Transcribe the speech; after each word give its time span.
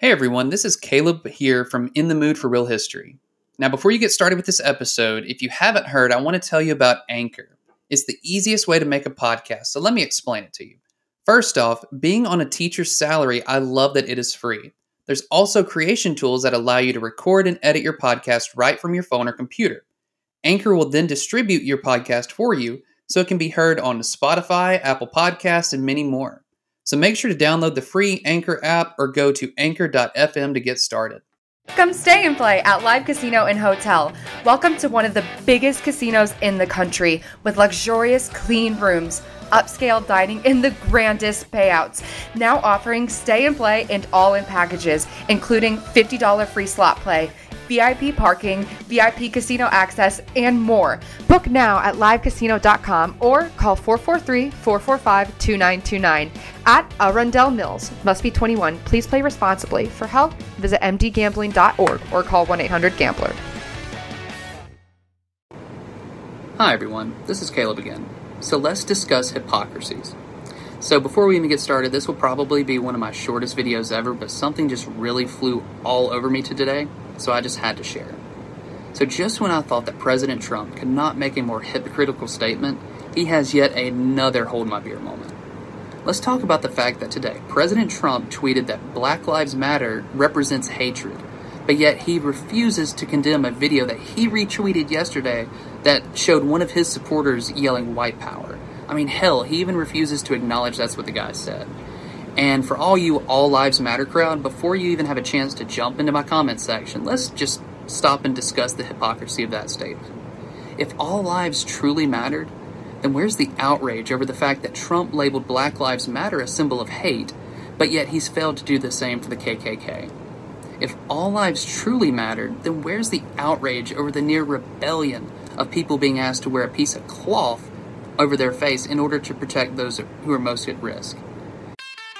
Hey 0.00 0.12
everyone, 0.12 0.50
this 0.50 0.64
is 0.64 0.76
Caleb 0.76 1.26
here 1.26 1.64
from 1.64 1.90
In 1.96 2.06
the 2.06 2.14
Mood 2.14 2.38
for 2.38 2.48
Real 2.48 2.66
History. 2.66 3.18
Now, 3.58 3.68
before 3.68 3.90
you 3.90 3.98
get 3.98 4.12
started 4.12 4.36
with 4.36 4.46
this 4.46 4.60
episode, 4.62 5.24
if 5.26 5.42
you 5.42 5.48
haven't 5.48 5.88
heard, 5.88 6.12
I 6.12 6.20
want 6.20 6.40
to 6.40 6.48
tell 6.48 6.62
you 6.62 6.70
about 6.70 6.98
Anchor. 7.08 7.58
It's 7.90 8.04
the 8.04 8.16
easiest 8.22 8.68
way 8.68 8.78
to 8.78 8.84
make 8.84 9.06
a 9.06 9.10
podcast, 9.10 9.66
so 9.66 9.80
let 9.80 9.92
me 9.92 10.02
explain 10.04 10.44
it 10.44 10.52
to 10.52 10.64
you. 10.64 10.76
First 11.26 11.58
off, 11.58 11.82
being 11.98 12.28
on 12.28 12.40
a 12.40 12.48
teacher's 12.48 12.94
salary, 12.94 13.44
I 13.44 13.58
love 13.58 13.94
that 13.94 14.08
it 14.08 14.20
is 14.20 14.32
free. 14.32 14.70
There's 15.06 15.26
also 15.32 15.64
creation 15.64 16.14
tools 16.14 16.44
that 16.44 16.54
allow 16.54 16.78
you 16.78 16.92
to 16.92 17.00
record 17.00 17.48
and 17.48 17.58
edit 17.64 17.82
your 17.82 17.98
podcast 17.98 18.50
right 18.54 18.78
from 18.78 18.94
your 18.94 19.02
phone 19.02 19.26
or 19.26 19.32
computer. 19.32 19.84
Anchor 20.44 20.76
will 20.76 20.90
then 20.90 21.08
distribute 21.08 21.64
your 21.64 21.78
podcast 21.78 22.30
for 22.30 22.54
you 22.54 22.82
so 23.08 23.18
it 23.18 23.26
can 23.26 23.36
be 23.36 23.48
heard 23.48 23.80
on 23.80 23.98
Spotify, 24.02 24.78
Apple 24.80 25.08
Podcasts, 25.08 25.72
and 25.72 25.82
many 25.82 26.04
more. 26.04 26.44
So 26.88 26.96
make 26.96 27.18
sure 27.18 27.30
to 27.30 27.36
download 27.36 27.74
the 27.74 27.82
free 27.82 28.22
Anchor 28.24 28.64
app 28.64 28.94
or 28.98 29.08
go 29.08 29.30
to 29.30 29.52
anchor.fm 29.58 30.54
to 30.54 30.60
get 30.60 30.78
started. 30.78 31.20
Come 31.66 31.92
stay 31.92 32.24
and 32.24 32.34
play 32.34 32.62
at 32.62 32.82
Live 32.82 33.04
Casino 33.04 33.44
and 33.44 33.58
Hotel. 33.58 34.10
Welcome 34.42 34.74
to 34.78 34.88
one 34.88 35.04
of 35.04 35.12
the 35.12 35.22
biggest 35.44 35.82
casinos 35.82 36.32
in 36.40 36.56
the 36.56 36.66
country 36.66 37.22
with 37.44 37.58
luxurious, 37.58 38.30
clean 38.30 38.74
rooms, 38.80 39.20
upscale 39.52 40.06
dining, 40.06 40.40
and 40.46 40.64
the 40.64 40.70
grandest 40.88 41.50
payouts. 41.50 42.02
Now 42.34 42.56
offering 42.60 43.10
stay 43.10 43.44
and 43.44 43.54
play 43.54 43.86
and 43.90 44.06
all 44.10 44.32
in 44.32 44.46
packages, 44.46 45.06
including 45.28 45.76
$50 45.76 46.46
free 46.46 46.66
slot 46.66 46.96
play. 47.00 47.30
VIP 47.68 48.16
parking, 48.16 48.64
VIP 48.88 49.32
casino 49.32 49.66
access, 49.66 50.20
and 50.34 50.60
more. 50.60 50.98
Book 51.28 51.48
now 51.48 51.78
at 51.78 51.94
livecasino.com 51.94 53.16
or 53.20 53.50
call 53.56 53.76
443 53.76 54.50
445 54.50 55.38
2929 55.38 56.32
at 56.66 56.92
Arundel 56.98 57.50
Mills. 57.50 57.92
Must 58.04 58.22
be 58.22 58.30
21. 58.30 58.78
Please 58.80 59.06
play 59.06 59.22
responsibly. 59.22 59.86
For 59.86 60.06
help, 60.06 60.32
visit 60.58 60.80
mdgambling.org 60.80 62.00
or 62.12 62.22
call 62.22 62.46
1 62.46 62.60
800 62.60 62.96
Gambler. 62.96 63.32
Hi 66.58 66.72
everyone, 66.72 67.14
this 67.26 67.40
is 67.40 67.50
Caleb 67.50 67.78
again. 67.78 68.04
So 68.40 68.56
let's 68.56 68.82
discuss 68.82 69.30
hypocrisies. 69.30 70.16
So 70.80 70.98
before 70.98 71.28
we 71.28 71.36
even 71.36 71.48
get 71.48 71.60
started, 71.60 71.92
this 71.92 72.08
will 72.08 72.16
probably 72.16 72.64
be 72.64 72.80
one 72.80 72.94
of 72.94 73.00
my 73.00 73.12
shortest 73.12 73.56
videos 73.56 73.92
ever, 73.92 74.12
but 74.12 74.28
something 74.28 74.68
just 74.68 74.86
really 74.88 75.24
flew 75.24 75.62
all 75.84 76.10
over 76.10 76.28
me 76.28 76.42
today, 76.42 76.88
so 77.18 77.32
I 77.32 77.40
just 77.40 77.58
had 77.58 77.76
to 77.76 77.84
share. 77.84 78.14
So 78.94 79.04
just 79.04 79.40
when 79.40 79.50
I 79.50 79.60
thought 79.60 79.86
that 79.86 79.98
President 79.98 80.42
Trump 80.42 80.76
could 80.76 80.88
not 80.88 81.16
make 81.16 81.36
a 81.36 81.42
more 81.42 81.60
hypocritical 81.60 82.26
statement, 82.26 82.80
he 83.14 83.26
has 83.26 83.54
yet 83.54 83.72
another 83.72 84.46
hold 84.46 84.66
my 84.66 84.80
beer 84.80 84.98
moment. 84.98 85.34
Let's 86.04 86.20
talk 86.20 86.42
about 86.42 86.62
the 86.62 86.68
fact 86.68 87.00
that 87.00 87.10
today 87.10 87.40
President 87.48 87.90
Trump 87.90 88.30
tweeted 88.30 88.66
that 88.66 88.94
Black 88.94 89.26
Lives 89.26 89.54
Matter 89.54 90.04
represents 90.14 90.68
hatred, 90.68 91.20
but 91.66 91.76
yet 91.76 92.02
he 92.02 92.18
refuses 92.18 92.94
to 92.94 93.04
condemn 93.04 93.44
a 93.44 93.50
video 93.50 93.84
that 93.84 93.98
he 93.98 94.26
retweeted 94.26 94.90
yesterday 94.90 95.46
that 95.82 96.16
showed 96.16 96.44
one 96.44 96.62
of 96.62 96.70
his 96.70 96.88
supporters 96.88 97.50
yelling 97.52 97.94
white 97.94 98.18
power. 98.18 98.58
I 98.88 98.94
mean, 98.94 99.08
hell, 99.08 99.42
he 99.42 99.58
even 99.58 99.76
refuses 99.76 100.22
to 100.24 100.34
acknowledge 100.34 100.78
that's 100.78 100.96
what 100.96 101.04
the 101.04 101.12
guy 101.12 101.32
said. 101.32 101.68
And 102.38 102.64
for 102.64 102.76
all 102.76 102.96
you 102.96 103.18
All 103.26 103.50
Lives 103.50 103.80
Matter 103.80 104.06
crowd, 104.06 104.44
before 104.44 104.76
you 104.76 104.92
even 104.92 105.06
have 105.06 105.16
a 105.16 105.22
chance 105.22 105.54
to 105.54 105.64
jump 105.64 105.98
into 105.98 106.12
my 106.12 106.22
comment 106.22 106.60
section, 106.60 107.02
let's 107.02 107.30
just 107.30 107.60
stop 107.88 108.24
and 108.24 108.32
discuss 108.32 108.72
the 108.72 108.84
hypocrisy 108.84 109.42
of 109.42 109.50
that 109.50 109.70
statement. 109.70 110.14
If 110.78 110.94
all 111.00 111.20
lives 111.24 111.64
truly 111.64 112.06
mattered, 112.06 112.48
then 113.02 113.12
where's 113.12 113.38
the 113.38 113.50
outrage 113.58 114.12
over 114.12 114.24
the 114.24 114.32
fact 114.32 114.62
that 114.62 114.72
Trump 114.72 115.12
labeled 115.12 115.48
Black 115.48 115.80
Lives 115.80 116.06
Matter 116.06 116.38
a 116.38 116.46
symbol 116.46 116.80
of 116.80 116.90
hate, 116.90 117.34
but 117.76 117.90
yet 117.90 118.08
he's 118.08 118.28
failed 118.28 118.56
to 118.58 118.64
do 118.64 118.78
the 118.78 118.92
same 118.92 119.18
for 119.18 119.28
the 119.28 119.36
KKK? 119.36 120.08
If 120.80 120.94
all 121.10 121.32
lives 121.32 121.64
truly 121.64 122.12
mattered, 122.12 122.62
then 122.62 122.82
where's 122.82 123.10
the 123.10 123.22
outrage 123.36 123.92
over 123.92 124.12
the 124.12 124.22
near 124.22 124.44
rebellion 124.44 125.32
of 125.56 125.72
people 125.72 125.98
being 125.98 126.20
asked 126.20 126.44
to 126.44 126.50
wear 126.50 126.62
a 126.62 126.68
piece 126.68 126.94
of 126.94 127.08
cloth 127.08 127.68
over 128.16 128.36
their 128.36 128.52
face 128.52 128.86
in 128.86 129.00
order 129.00 129.18
to 129.18 129.34
protect 129.34 129.74
those 129.74 130.00
who 130.22 130.32
are 130.32 130.38
most 130.38 130.68
at 130.68 130.80
risk. 130.80 131.16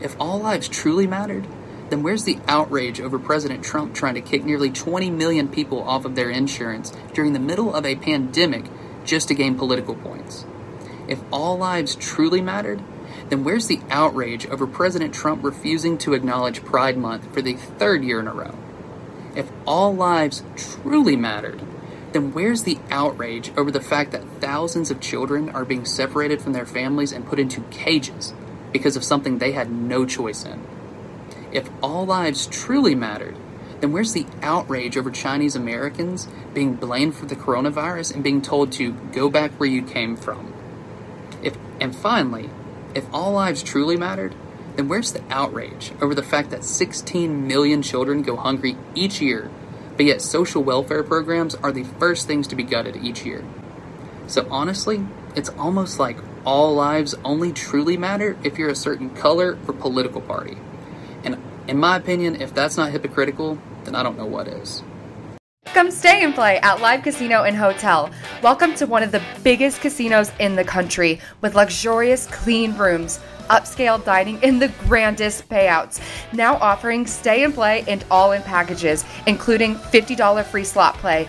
If 0.00 0.16
all 0.20 0.40
lives 0.40 0.68
truly 0.68 1.06
mattered, 1.06 1.46
then 1.90 2.02
where's 2.02 2.24
the 2.24 2.38
outrage 2.48 3.00
over 3.00 3.18
President 3.18 3.64
Trump 3.64 3.94
trying 3.94 4.14
to 4.14 4.20
kick 4.20 4.44
nearly 4.44 4.68
20 4.68 5.10
million 5.10 5.48
people 5.48 5.82
off 5.82 6.04
of 6.04 6.14
their 6.14 6.28
insurance 6.28 6.92
during 7.14 7.32
the 7.32 7.38
middle 7.38 7.74
of 7.74 7.86
a 7.86 7.96
pandemic 7.96 8.66
just 9.04 9.28
to 9.28 9.34
gain 9.34 9.56
political 9.56 9.94
points? 9.94 10.44
If 11.08 11.20
all 11.32 11.56
lives 11.56 11.94
truly 11.94 12.40
mattered, 12.40 12.82
then 13.30 13.42
where's 13.42 13.68
the 13.68 13.80
outrage 13.88 14.46
over 14.46 14.66
President 14.66 15.14
Trump 15.14 15.42
refusing 15.42 15.96
to 15.98 16.14
acknowledge 16.14 16.64
Pride 16.64 16.98
Month 16.98 17.32
for 17.32 17.40
the 17.40 17.54
third 17.54 18.04
year 18.04 18.20
in 18.20 18.26
a 18.26 18.34
row? 18.34 18.54
If 19.34 19.50
all 19.66 19.94
lives 19.94 20.42
truly 20.56 21.16
mattered, 21.16 21.62
then 22.12 22.32
where's 22.32 22.64
the 22.64 22.78
outrage 22.90 23.50
over 23.56 23.70
the 23.70 23.80
fact 23.80 24.12
that 24.12 24.40
thousands 24.40 24.90
of 24.90 25.00
children 25.00 25.48
are 25.50 25.64
being 25.64 25.84
separated 25.84 26.42
from 26.42 26.52
their 26.54 26.66
families 26.66 27.12
and 27.12 27.26
put 27.26 27.38
into 27.38 27.62
cages 27.70 28.34
because 28.72 28.96
of 28.96 29.04
something 29.04 29.38
they 29.38 29.52
had 29.52 29.70
no 29.70 30.04
choice 30.04 30.44
in? 30.44 30.66
If 31.52 31.68
all 31.82 32.06
lives 32.06 32.46
truly 32.46 32.94
mattered, 32.94 33.36
then 33.80 33.92
where's 33.92 34.12
the 34.12 34.26
outrage 34.42 34.96
over 34.96 35.10
Chinese 35.10 35.54
Americans 35.56 36.28
being 36.54 36.74
blamed 36.74 37.14
for 37.14 37.26
the 37.26 37.36
coronavirus 37.36 38.14
and 38.14 38.24
being 38.24 38.42
told 38.42 38.72
to 38.72 38.92
go 39.12 39.28
back 39.28 39.52
where 39.52 39.68
you 39.68 39.82
came 39.82 40.16
from? 40.16 40.52
If 41.42 41.56
and 41.80 41.94
finally, 41.94 42.50
if 42.94 43.06
all 43.12 43.32
lives 43.32 43.62
truly 43.62 43.96
mattered, 43.96 44.34
then 44.76 44.88
where's 44.88 45.12
the 45.12 45.22
outrage 45.30 45.92
over 46.00 46.14
the 46.14 46.22
fact 46.22 46.50
that 46.50 46.64
16 46.64 47.46
million 47.46 47.82
children 47.82 48.22
go 48.22 48.36
hungry 48.36 48.76
each 48.94 49.20
year 49.20 49.50
but 49.96 50.06
yet 50.06 50.20
social 50.20 50.62
welfare 50.62 51.02
programs 51.02 51.54
are 51.56 51.72
the 51.72 51.84
first 51.84 52.26
things 52.26 52.46
to 52.48 52.56
be 52.56 52.62
gutted 52.62 52.96
each 52.96 53.24
year. 53.24 53.44
So 54.26 54.46
honestly, 54.50 55.06
it's 55.34 55.48
almost 55.50 55.98
like 55.98 56.18
all 56.46 56.74
lives 56.74 57.14
only 57.24 57.52
truly 57.52 57.96
matter 57.96 58.38
if 58.44 58.56
you're 58.56 58.70
a 58.70 58.76
certain 58.76 59.10
color 59.10 59.58
or 59.66 59.74
political 59.74 60.20
party. 60.20 60.56
And 61.24 61.36
in 61.66 61.76
my 61.76 61.96
opinion, 61.96 62.40
if 62.40 62.54
that's 62.54 62.76
not 62.76 62.92
hypocritical, 62.92 63.58
then 63.82 63.96
I 63.96 64.04
don't 64.04 64.16
know 64.16 64.26
what 64.26 64.46
is. 64.46 64.82
Come 65.66 65.90
stay 65.90 66.22
and 66.22 66.32
play 66.32 66.58
at 66.60 66.80
Live 66.80 67.02
Casino 67.02 67.42
and 67.42 67.56
Hotel. 67.56 68.10
Welcome 68.42 68.74
to 68.76 68.86
one 68.86 69.02
of 69.02 69.10
the 69.10 69.20
biggest 69.42 69.80
casinos 69.80 70.30
in 70.38 70.54
the 70.54 70.64
country 70.64 71.20
with 71.40 71.56
luxurious, 71.56 72.28
clean 72.28 72.76
rooms, 72.76 73.18
upscale 73.50 74.02
dining, 74.02 74.42
and 74.44 74.62
the 74.62 74.68
grandest 74.86 75.48
payouts. 75.48 76.00
Now 76.32 76.54
offering 76.56 77.06
stay 77.06 77.42
and 77.42 77.52
play 77.52 77.84
and 77.88 78.04
all 78.10 78.32
in 78.32 78.42
packages, 78.42 79.04
including 79.26 79.74
$50 79.74 80.44
free 80.44 80.64
slot 80.64 80.94
play. 80.94 81.28